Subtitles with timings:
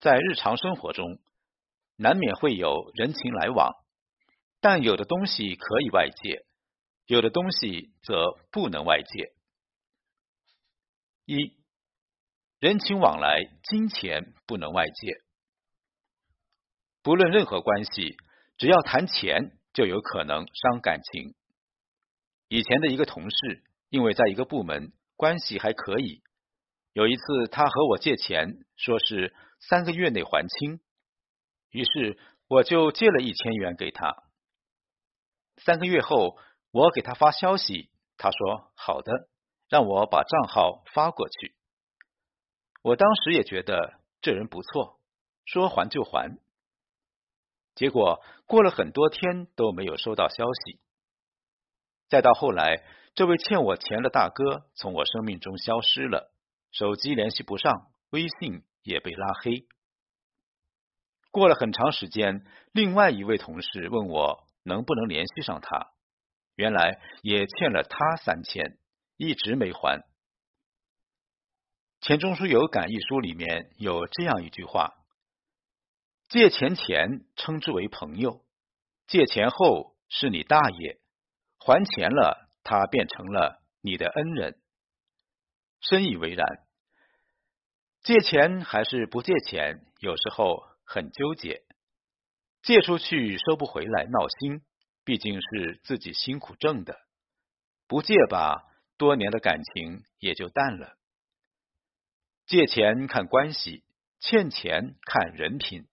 [0.00, 1.18] 在日常生活中，
[1.96, 3.74] 难免会有人情来往，
[4.60, 6.44] 但有的东西可以外借，
[7.06, 9.32] 有的东西则不能外借。
[11.24, 11.56] 一，
[12.60, 15.20] 人情往来，金钱不能外借。
[17.02, 18.16] 不论任何关系，
[18.56, 21.34] 只要谈钱，就有可能伤感情。
[22.48, 26.22] 以前的一个同事，因为在一个部门关系还可以，
[26.92, 30.80] 有一次他和我借钱，说是三个月内还清，
[31.70, 34.24] 于是我就借了一千元给他。
[35.56, 36.38] 三个月后，
[36.70, 39.28] 我给他发消息，他说好的，
[39.68, 41.54] 让我把账号发过去。
[42.82, 45.00] 我当时也觉得这人不错，
[45.44, 46.38] 说还就还。
[47.74, 50.80] 结果过了很多天都没有收到消息，
[52.08, 56.32] 再到后来，这位欠我钱的大哥从我生命中消失了，
[56.70, 59.66] 手机联系不上，微信也被拉黑。
[61.30, 65.92] 过了很长时间，另外一位同事问我能不能联系上他，
[66.56, 68.78] 原来也欠了他三千，
[69.18, 70.02] 一直没还。
[72.00, 74.94] 钱钟书有感一书里面有这样一句话。
[76.28, 78.44] 借钱前称之为朋友，
[79.06, 80.98] 借钱后是你大爷，
[81.58, 84.60] 还钱了他变成了你的恩人，
[85.80, 86.67] 深以为然。
[88.02, 91.62] 借钱还是不借钱，有时候很纠结。
[92.62, 94.62] 借出去收不回来，闹心，
[95.04, 96.94] 毕竟是自己辛苦挣的；
[97.86, 98.64] 不借吧，
[98.96, 100.96] 多年的感情也就淡了。
[102.46, 103.84] 借钱看关系，
[104.20, 105.86] 欠钱看人品。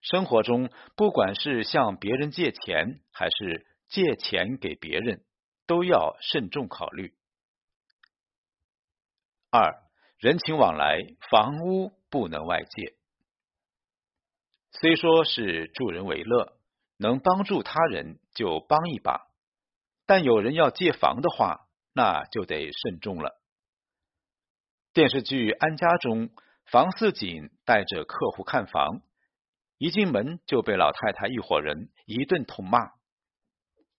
[0.00, 5.24] 生活中，不管是向别人借钱，还是借钱给别人，
[5.66, 7.14] 都要慎重考虑。
[9.50, 9.83] 二，
[10.24, 12.94] 人情往来，房屋不能外借。
[14.70, 16.56] 虽说是助人为乐，
[16.96, 19.20] 能帮助他人就帮一把，
[20.06, 23.38] 但有人要借房的话，那就得慎重了。
[24.94, 26.30] 电视剧《安家》中，
[26.70, 29.02] 房似锦带着客户看房。
[29.76, 32.92] 一进门就被老太太一伙人一顿痛骂。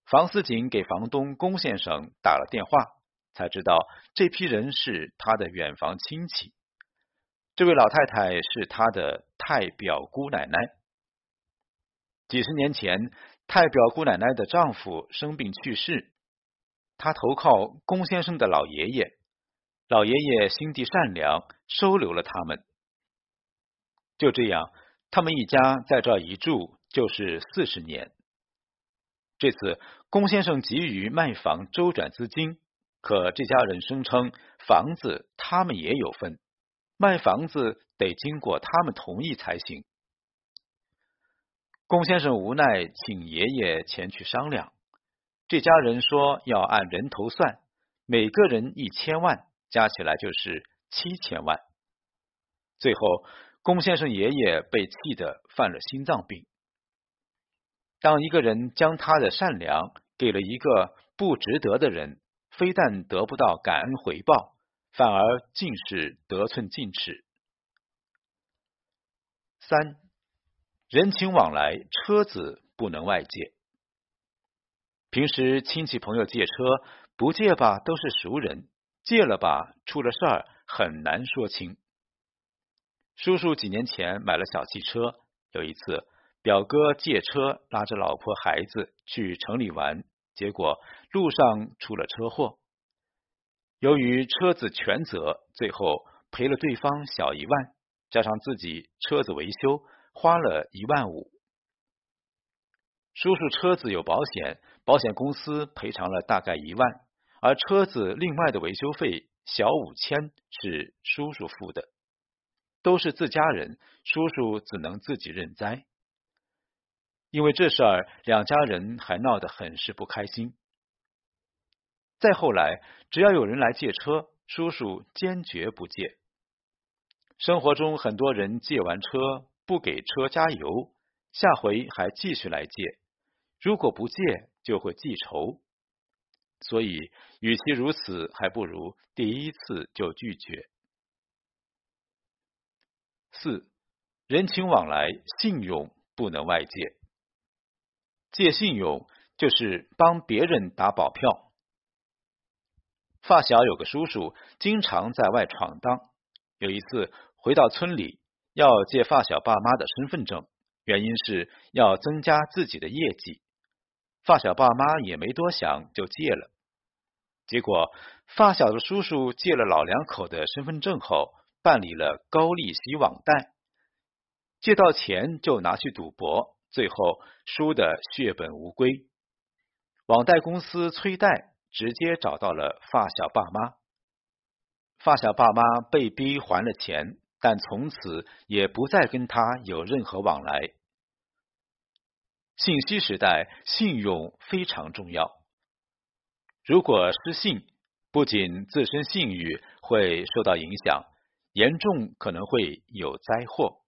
[0.06, 2.95] 房似锦给房东龚先生打了电话，
[3.36, 3.78] 才知道
[4.16, 6.54] 这批人是他的远房亲戚。
[7.56, 10.58] 这位老太太是他的太表姑奶奶。
[12.28, 13.12] 几十年前，
[13.46, 16.12] 太表姑奶奶的丈夫生病去世，
[16.98, 19.12] 她投靠龚先生的老爷爷。
[19.88, 22.64] 老爷爷心地善良，收留了他们。
[24.18, 24.72] 就这样。
[25.12, 28.12] 他们一家在这一住就是四十年。
[29.38, 29.80] 这次
[30.10, 32.58] 龚先生急于卖房周转资金，
[33.06, 34.32] 可这家人声称
[34.68, 36.40] 房子他们也有份，
[36.98, 39.86] 卖房子得经过他们同意才行。
[41.86, 44.74] 龚先生无奈，请爷爷前去商量。
[45.48, 47.60] 这家人说要按人头算，
[48.08, 51.60] 每个人一千万，加起来就是七千万。
[52.80, 53.00] 最后。
[53.62, 56.46] 龚先生爷爷被气得犯了心脏病。
[58.00, 62.20] 当一个人将他的善良给了一个不值得的人，
[62.58, 64.56] 非但得不到感恩回报，
[64.92, 67.24] 反而尽是得寸进尺。
[69.60, 69.98] 三，
[70.90, 73.54] 人情往来，车子不能外借。
[75.10, 76.54] 平时亲戚朋友借车，
[77.16, 78.68] 不借吧都是熟人，
[79.04, 81.78] 借了吧出了事儿很难说清。
[83.16, 85.16] 叔叔几年前买了小汽车，
[85.52, 86.06] 有一次
[86.42, 90.04] 表哥借车拉着老婆孩子去城里玩，
[90.36, 90.80] 结果
[91.12, 92.58] 路上出了车祸。
[93.80, 97.74] 由于车子全责，最后赔了对方小一万，
[98.10, 99.82] 加上自己车子维修
[100.14, 101.32] 花了一万五。
[103.14, 106.90] 叔叔车子有保险，保险公司赔偿了大概一万，
[107.42, 111.84] 而车子另外的维修费小五千是叔叔付的。
[112.82, 115.86] 都是自家人，叔叔只能自己认栽。
[117.36, 120.54] 因为这事儿，两家人还闹得很是不开心。
[122.18, 126.16] 再后来，只要有人来借车，叔叔坚决不借。
[127.38, 130.94] 生活中很多人借完车不给车加油，
[131.34, 132.72] 下回还继续来借。
[133.60, 134.16] 如果不借，
[134.64, 135.60] 就会记仇。
[136.62, 137.12] 所以，
[137.42, 140.70] 与其如此，还不如第一次就拒绝。
[143.34, 143.68] 四
[144.26, 145.10] 人情往来，
[145.42, 146.96] 信用不能外借。
[148.36, 151.52] 借信用就是帮别人打保票。
[153.22, 156.02] 发小有个叔叔，经常在外闯荡。
[156.58, 158.20] 有一次回到村里，
[158.54, 160.46] 要借发小爸妈的身份证，
[160.84, 163.42] 原因是要增加自己的业绩。
[164.24, 166.52] 发小爸妈也没多想，就借了。
[167.48, 167.92] 结果，
[168.28, 173.54] 发小的叔叔借了老两口的身份证后，办理了高利息网贷，
[174.60, 179.06] 借到钱就拿去赌博，最后输得血本无归。
[180.08, 183.76] 网贷公司催贷，直接找到了发小爸妈。
[185.00, 190.74] 发小爸妈被逼还了钱，但从此也不再跟他有任何往来。
[192.58, 195.32] 信息时代，信用非常重要。
[196.66, 197.66] 如果失信，
[198.12, 201.06] 不仅自身信誉会受到影响，
[201.54, 203.85] 严重可能会有灾祸。